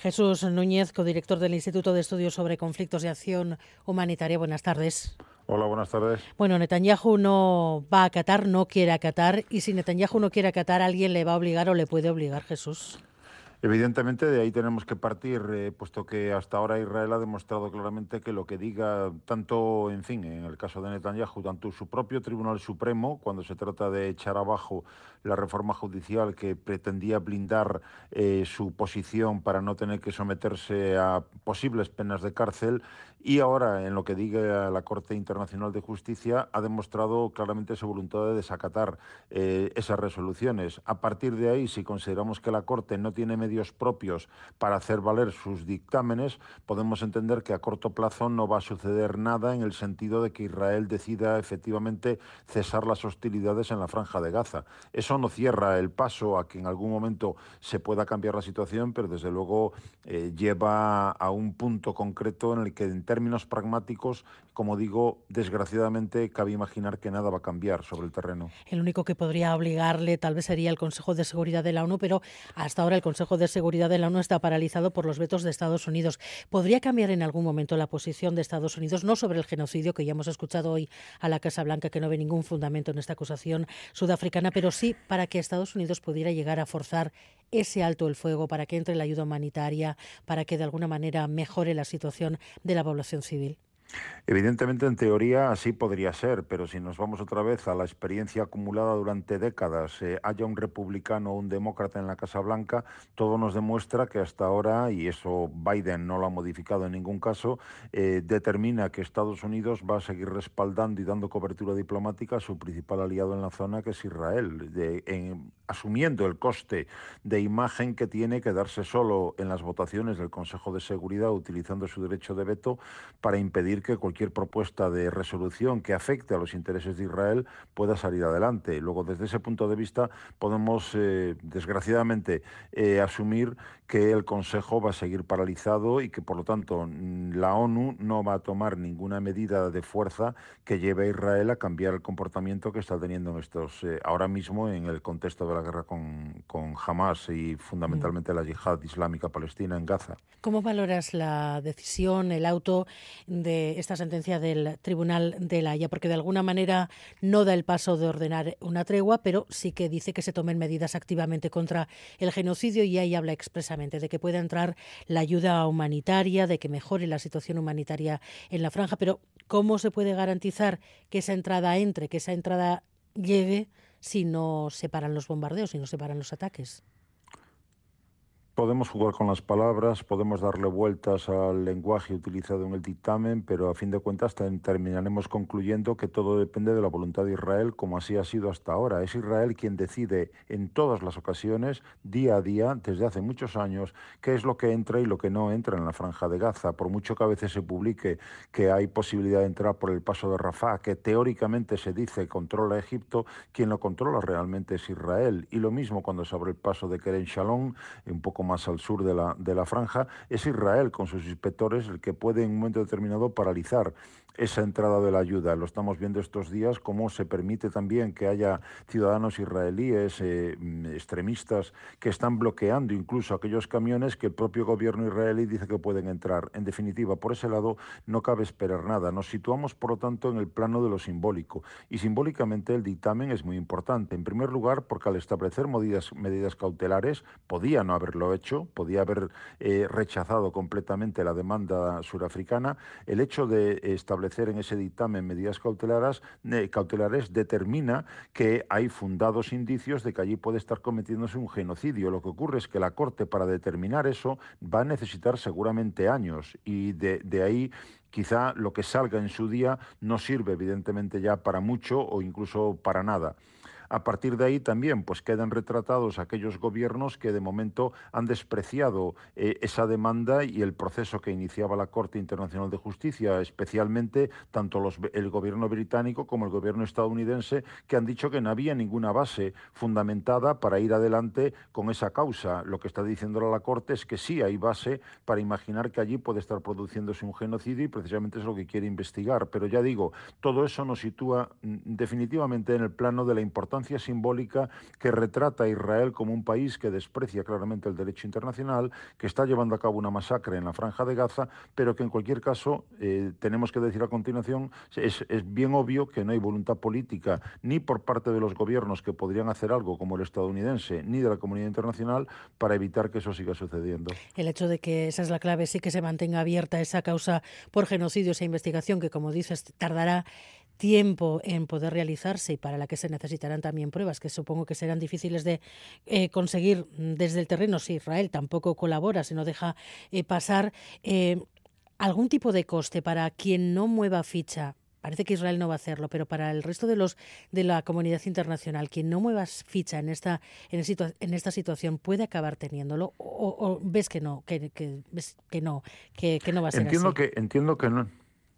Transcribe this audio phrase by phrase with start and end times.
[0.00, 4.38] Jesús Núñez, codirector del Instituto de Estudios sobre Conflictos y Acción Humanitaria.
[4.38, 5.16] Buenas tardes.
[5.46, 6.20] Hola, buenas tardes.
[6.38, 10.80] Bueno, Netanyahu no va a acatar, no quiere acatar, y si Netanyahu no quiere acatar,
[10.80, 12.98] alguien le va a obligar o le puede obligar, Jesús.
[13.62, 18.22] Evidentemente de ahí tenemos que partir, eh, puesto que hasta ahora Israel ha demostrado claramente
[18.22, 22.22] que lo que diga tanto, en fin, en el caso de Netanyahu, tanto su propio
[22.22, 24.84] Tribunal Supremo, cuando se trata de echar abajo
[25.24, 31.22] la reforma judicial que pretendía blindar eh, su posición para no tener que someterse a
[31.44, 32.82] posibles penas de cárcel,
[33.22, 37.86] y ahora en lo que diga la Corte Internacional de Justicia ha demostrado claramente su
[37.86, 40.80] voluntad de desacatar eh, esas resoluciones.
[40.86, 43.36] A partir de ahí, si consideramos que la Corte no tiene
[43.72, 44.28] propios
[44.58, 49.18] para hacer valer sus dictámenes, podemos entender que a corto plazo no va a suceder
[49.18, 54.20] nada en el sentido de que Israel decida efectivamente cesar las hostilidades en la franja
[54.20, 54.64] de Gaza.
[54.92, 58.92] Eso no cierra el paso a que en algún momento se pueda cambiar la situación,
[58.92, 59.72] pero desde luego
[60.04, 66.30] eh, lleva a un punto concreto en el que en términos pragmáticos, como digo, desgraciadamente
[66.30, 68.50] cabe imaginar que nada va a cambiar sobre el terreno.
[68.66, 71.98] El único que podría obligarle tal vez sería el Consejo de Seguridad de la ONU,
[71.98, 72.22] pero
[72.54, 75.50] hasta ahora el Consejo de Seguridad de la ONU está paralizado por los vetos de
[75.50, 76.18] Estados Unidos.
[76.48, 80.04] ¿Podría cambiar en algún momento la posición de Estados Unidos, no sobre el genocidio, que
[80.04, 80.88] ya hemos escuchado hoy
[81.20, 84.94] a la Casa Blanca, que no ve ningún fundamento en esta acusación sudafricana, pero sí
[85.08, 87.12] para que Estados Unidos pudiera llegar a forzar
[87.50, 91.26] ese alto el fuego, para que entre la ayuda humanitaria, para que de alguna manera
[91.28, 93.58] mejore la situación de la población civil?
[94.26, 98.44] Evidentemente, en teoría, así podría ser, pero si nos vamos otra vez a la experiencia
[98.44, 103.38] acumulada durante décadas, eh, haya un republicano o un demócrata en la Casa Blanca, todo
[103.38, 107.58] nos demuestra que hasta ahora, y eso Biden no lo ha modificado en ningún caso,
[107.92, 112.58] eh, determina que Estados Unidos va a seguir respaldando y dando cobertura diplomática a su
[112.58, 114.70] principal aliado en la zona, que es Israel,
[115.66, 116.86] asumiendo el coste
[117.24, 122.02] de imagen que tiene quedarse solo en las votaciones del Consejo de Seguridad, utilizando su
[122.02, 122.78] derecho de veto
[123.20, 127.96] para impedir que cualquier propuesta de resolución que afecte a los intereses de Israel pueda
[127.96, 128.80] salir adelante.
[128.80, 132.42] Luego, desde ese punto de vista, podemos, eh, desgraciadamente,
[132.72, 137.54] eh, asumir que el Consejo va a seguir paralizado y que, por lo tanto, la
[137.54, 141.94] ONU no va a tomar ninguna medida de fuerza que lleve a Israel a cambiar
[141.94, 145.62] el comportamiento que está teniendo en estos, eh, ahora mismo en el contexto de la
[145.62, 150.16] guerra con, con Hamas y fundamentalmente la yihad islámica palestina en Gaza.
[150.40, 152.86] ¿Cómo valoras la decisión, el auto
[153.26, 157.64] de esta sentencia del Tribunal de la Haya, porque de alguna manera no da el
[157.64, 161.88] paso de ordenar una tregua, pero sí que dice que se tomen medidas activamente contra
[162.18, 164.76] el genocidio y ahí habla expresamente de que pueda entrar
[165.06, 168.20] la ayuda humanitaria, de que mejore la situación humanitaria
[168.50, 172.82] en la franja, pero ¿cómo se puede garantizar que esa entrada entre, que esa entrada
[173.14, 173.68] llegue
[174.00, 176.82] si no se paran los bombardeos, si no se paran los ataques?
[178.60, 183.70] Podemos jugar con las palabras, podemos darle vueltas al lenguaje utilizado en el dictamen, pero
[183.70, 187.96] a fin de cuentas terminaremos concluyendo que todo depende de la voluntad de Israel, como
[187.96, 189.02] así ha sido hasta ahora.
[189.02, 193.94] Es Israel quien decide en todas las ocasiones, día a día, desde hace muchos años,
[194.20, 196.72] qué es lo que entra y lo que no entra en la franja de Gaza.
[196.72, 198.18] Por mucho que a veces se publique
[198.52, 202.78] que hay posibilidad de entrar por el paso de Rafah, que teóricamente se dice controla
[202.78, 205.48] Egipto, quien lo controla realmente es Israel.
[205.50, 207.72] Y lo mismo cuando se abre el paso de Keren Shalom,
[208.04, 211.88] un poco más al sur de la, de la franja, es Israel con sus inspectores
[211.88, 213.92] el que puede en un momento determinado paralizar
[214.40, 215.54] esa entrada de la ayuda.
[215.54, 220.56] Lo estamos viendo estos días, cómo se permite también que haya ciudadanos israelíes eh,
[220.94, 226.08] extremistas que están bloqueando incluso aquellos camiones que el propio gobierno israelí dice que pueden
[226.08, 226.50] entrar.
[226.54, 229.12] En definitiva, por ese lado no cabe esperar nada.
[229.12, 231.62] Nos situamos, por lo tanto, en el plano de lo simbólico.
[231.90, 234.14] Y simbólicamente el dictamen es muy importante.
[234.14, 239.28] En primer lugar, porque al establecer medidas, medidas cautelares, podía no haberlo hecho, podía haber
[239.58, 242.76] eh, rechazado completamente la demanda surafricana.
[243.06, 246.22] El hecho de establecer en ese dictamen medidas cautelares,
[246.70, 252.10] cautelares determina que hay fundados indicios de que allí puede estar cometiéndose un genocidio.
[252.10, 256.58] Lo que ocurre es que la Corte, para determinar eso, va a necesitar seguramente años
[256.64, 257.70] y de ahí
[258.10, 262.78] quizá lo que salga en su día no sirve evidentemente ya para mucho o incluso
[262.82, 263.36] para nada.
[263.90, 269.16] A partir de ahí también pues quedan retratados aquellos gobiernos que de momento han despreciado
[269.34, 274.80] eh, esa demanda y el proceso que iniciaba la Corte Internacional de Justicia, especialmente tanto
[275.12, 279.54] el gobierno británico como el gobierno estadounidense, que han dicho que no había ninguna base
[279.72, 282.62] fundamentada para ir adelante con esa causa.
[282.62, 286.16] Lo que está diciendo la Corte es que sí hay base para imaginar que allí
[286.16, 289.48] puede estar produciéndose un genocidio y precisamente es lo que quiere investigar.
[289.48, 293.79] Pero ya digo, todo eso nos sitúa mm, definitivamente en el plano de la importancia
[293.98, 294.68] simbólica
[294.98, 299.44] que retrata a Israel como un país que desprecia claramente el derecho internacional, que está
[299.44, 302.84] llevando a cabo una masacre en la franja de Gaza, pero que en cualquier caso
[303.00, 307.40] eh, tenemos que decir a continuación, es, es bien obvio que no hay voluntad política
[307.62, 311.28] ni por parte de los gobiernos que podrían hacer algo como el estadounidense, ni de
[311.28, 312.28] la comunidad internacional
[312.58, 314.12] para evitar que eso siga sucediendo.
[314.36, 317.42] El hecho de que esa es la clave, sí que se mantenga abierta esa causa
[317.70, 320.24] por genocidio, esa investigación que, como dices, tardará
[320.80, 324.74] tiempo en poder realizarse y para la que se necesitarán también pruebas que supongo que
[324.74, 325.60] serán difíciles de
[326.06, 329.76] eh, conseguir desde el terreno si Israel tampoco colabora, si no deja
[330.10, 330.72] eh, pasar
[331.02, 331.38] eh,
[331.98, 334.74] algún tipo de coste para quien no mueva ficha.
[335.02, 337.18] Parece que Israel no va a hacerlo, pero para el resto de los
[337.52, 340.40] de la comunidad internacional, quien no mueva ficha en esta
[340.70, 340.82] en,
[341.20, 345.02] en esta situación puede acabar teniéndolo o, ves que no, que, que,
[345.50, 345.82] que no,
[346.14, 347.16] que, que, no va a ser entiendo así.
[347.16, 348.08] Que, entiendo que no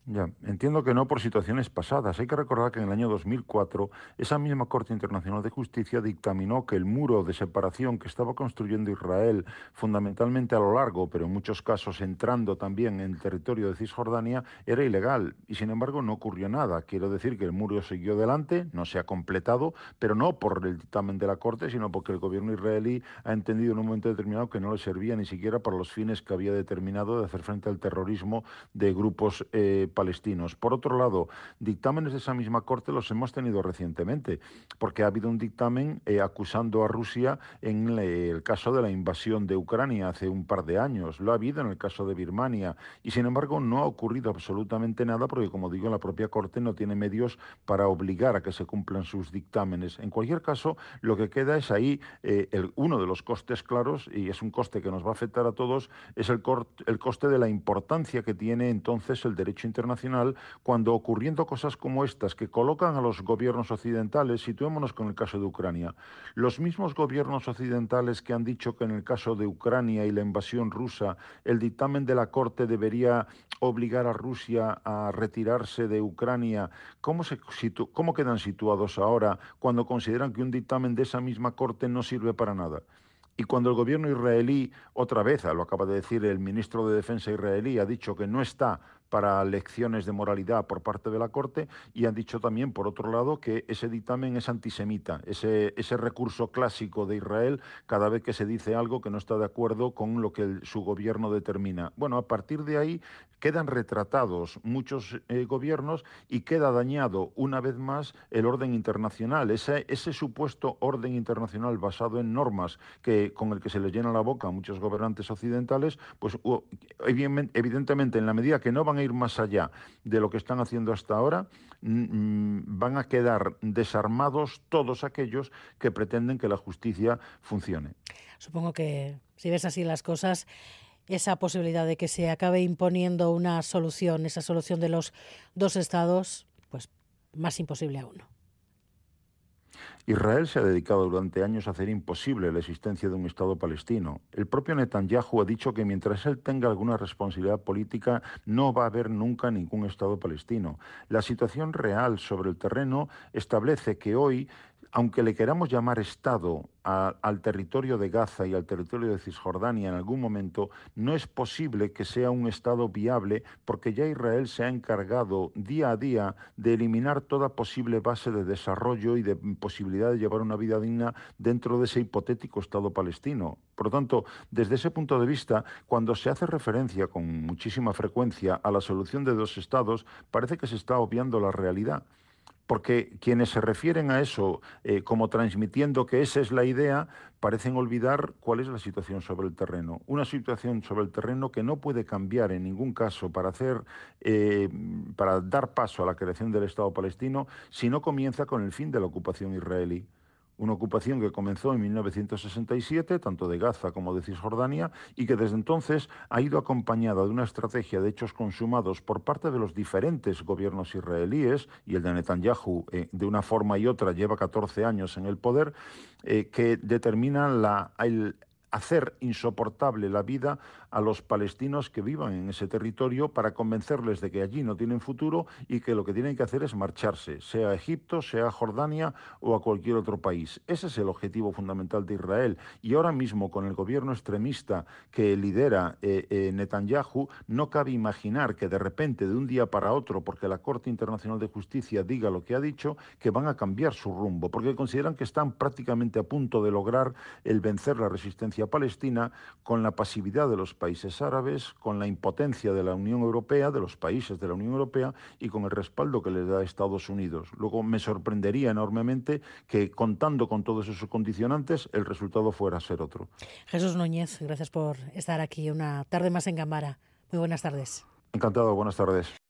[0.04, 2.19] ya, entiendo que no por situaciones pasadas.
[2.19, 3.88] Hay que recordar que en el año 2004
[4.19, 8.90] esa misma Corte Internacional de Justicia dictaminó que el muro de separación que estaba construyendo
[8.90, 13.76] Israel, fundamentalmente a lo largo, pero en muchos casos entrando también en el territorio de
[13.76, 15.37] Cisjordania, era ilegal.
[15.46, 16.82] Y sin embargo no ocurrió nada.
[16.82, 20.78] Quiero decir que el muro siguió adelante, no se ha completado, pero no por el
[20.78, 24.50] dictamen de la Corte, sino porque el gobierno israelí ha entendido en un momento determinado
[24.50, 27.69] que no le servía ni siquiera para los fines que había determinado de hacer frente
[27.69, 28.43] al terrorismo
[28.75, 30.56] de grupos eh, palestinos.
[30.56, 31.29] Por otro lado,
[31.61, 34.41] dictámenes de esa misma Corte los hemos tenido recientemente,
[34.79, 39.47] porque ha habido un dictamen eh, acusando a Rusia en el caso de la invasión
[39.47, 42.77] de Ucrania hace un par de años, lo ha habido en el caso de Birmania,
[43.03, 46.75] y sin embargo no ha ocurrido absolutamente nada, porque como digo, la propia Corte no
[46.75, 49.99] tiene medios para obligar a que se cumplan sus dictámenes.
[49.99, 54.29] En cualquier caso, lo que queda es ahí eh, uno de los costes claros, y
[54.29, 56.43] es un coste que nos va a afectar a todos, es el,
[56.87, 61.76] el coste de la importancia que tiene entonces el derecho internacional internacional cuando ocurriendo cosas
[61.76, 65.94] como estas que colocan a los gobiernos occidentales, situémonos con el caso de Ucrania,
[66.34, 70.20] los mismos gobiernos occidentales que han dicho que en el caso de Ucrania y la
[70.20, 73.26] invasión rusa, el dictamen de la Corte debería
[73.61, 76.70] obligar a Rusia a retirarse de Ucrania,
[77.00, 77.38] ¿cómo, se
[77.93, 82.34] cómo quedan situados ahora cuando consideran que un dictamen de esa misma Corte no sirve
[82.34, 82.82] para nada?
[83.37, 87.31] Y cuando el gobierno israelí, otra vez, lo acaba de decir el ministro de Defensa
[87.31, 88.81] israelí, ha dicho que no está
[89.12, 93.12] para lecciones de moralidad por parte de la Corte y han dicho también, por otro
[93.12, 98.32] lado, que ese dictamen es antisemita, ese, ese recurso clásico de Israel cada vez que
[98.32, 101.93] se dice algo que no está de acuerdo con lo que su gobierno determina.
[101.94, 103.03] Bueno, a partir de ahí
[103.38, 109.85] quedan retratados muchos eh, gobiernos y queda dañado una vez más el orden internacional, ese,
[109.88, 114.20] ese supuesto orden internacional basado en normas que, con el que se les llena la
[114.20, 116.38] boca a muchos gobernantes occidentales, pues
[117.05, 119.70] evidentemente en la medida que no van ir más allá
[120.04, 121.49] de lo que están haciendo hasta ahora,
[121.81, 127.94] mm, van a quedar desarmados todos aquellos que pretenden que la justicia funcione.
[128.38, 130.46] Supongo que si ves así las cosas,
[131.08, 135.12] esa posibilidad de que se acabe imponiendo una solución, esa solución de los
[135.55, 136.88] dos estados, pues
[137.34, 138.22] más imposible aún.
[140.06, 144.20] Israel se ha dedicado durante años a hacer imposible la existencia de un Estado palestino.
[144.32, 148.86] El propio Netanyahu ha dicho que mientras él tenga alguna responsabilidad política no va a
[148.86, 150.78] haber nunca ningún Estado palestino.
[151.08, 154.48] La situación real sobre el terreno establece que hoy
[154.93, 159.94] aunque le queramos llamar Estado al territorio de Gaza y al territorio de Cisjordania en
[159.94, 164.69] algún momento, no es posible que sea un Estado viable porque ya Israel se ha
[164.69, 170.19] encargado día a día de eliminar toda posible base de desarrollo y de posibilidad de
[170.19, 173.56] llevar una vida digna dentro de ese hipotético Estado palestino.
[173.75, 178.61] Por lo tanto, desde ese punto de vista, cuando se hace referencia con muchísima frecuencia
[178.63, 182.05] a la solución de dos Estados, parece que se está obviando la realidad
[182.72, 187.06] porque quienes se refieren a eso eh, como transmitiendo que esa es la idea,
[187.38, 190.00] parecen olvidar cuál es la situación sobre el terreno.
[190.06, 193.82] Una situación sobre el terreno que no puede cambiar en ningún caso para hacer,
[194.22, 194.70] eh,
[195.17, 198.91] para dar paso a la creación del Estado palestino, si no comienza con el fin
[198.91, 200.06] de la ocupación israelí
[200.59, 205.56] una ocupación que comenzó en 1967, tanto de Gaza como de Cisjordania, y que desde
[205.56, 210.43] entonces ha ido acompañada de una estrategia de hechos consumados por parte de los diferentes
[210.43, 215.17] gobiernos israelíes, y el de Netanyahu eh, de una forma y otra lleva 14 años
[215.17, 215.73] en el poder,
[216.23, 217.93] eh, que determina la,
[218.71, 220.59] hacer insoportable la vida
[220.93, 225.01] a los palestinos que vivan en ese territorio para convencerles de que allí no tienen
[225.01, 228.51] futuro y que lo que tienen que hacer es marcharse, sea a Egipto, sea a
[228.51, 230.61] Jordania o a cualquier otro país.
[230.67, 232.58] Ese es el objetivo fundamental de Israel.
[232.82, 238.55] Y ahora mismo, con el gobierno extremista que lidera eh, eh, Netanyahu, no cabe imaginar
[238.55, 242.29] que de repente, de un día para otro, porque la Corte Internacional de Justicia diga
[242.29, 246.19] lo que ha dicho, que van a cambiar su rumbo, porque consideran que están prácticamente
[246.19, 249.32] a punto de lograr el vencer la resistencia palestina
[249.63, 253.79] con la pasividad de los países árabes, con la impotencia de la Unión Europea, de
[253.79, 257.51] los países de la Unión Europea y con el respaldo que les da Estados Unidos.
[257.56, 263.01] Luego me sorprendería enormemente que contando con todos esos condicionantes el resultado fuera a ser
[263.01, 263.29] otro.
[263.67, 266.98] Jesús Núñez, gracias por estar aquí una tarde más en Gambara.
[267.31, 268.05] Muy buenas tardes.
[268.32, 269.42] Encantado, buenas tardes.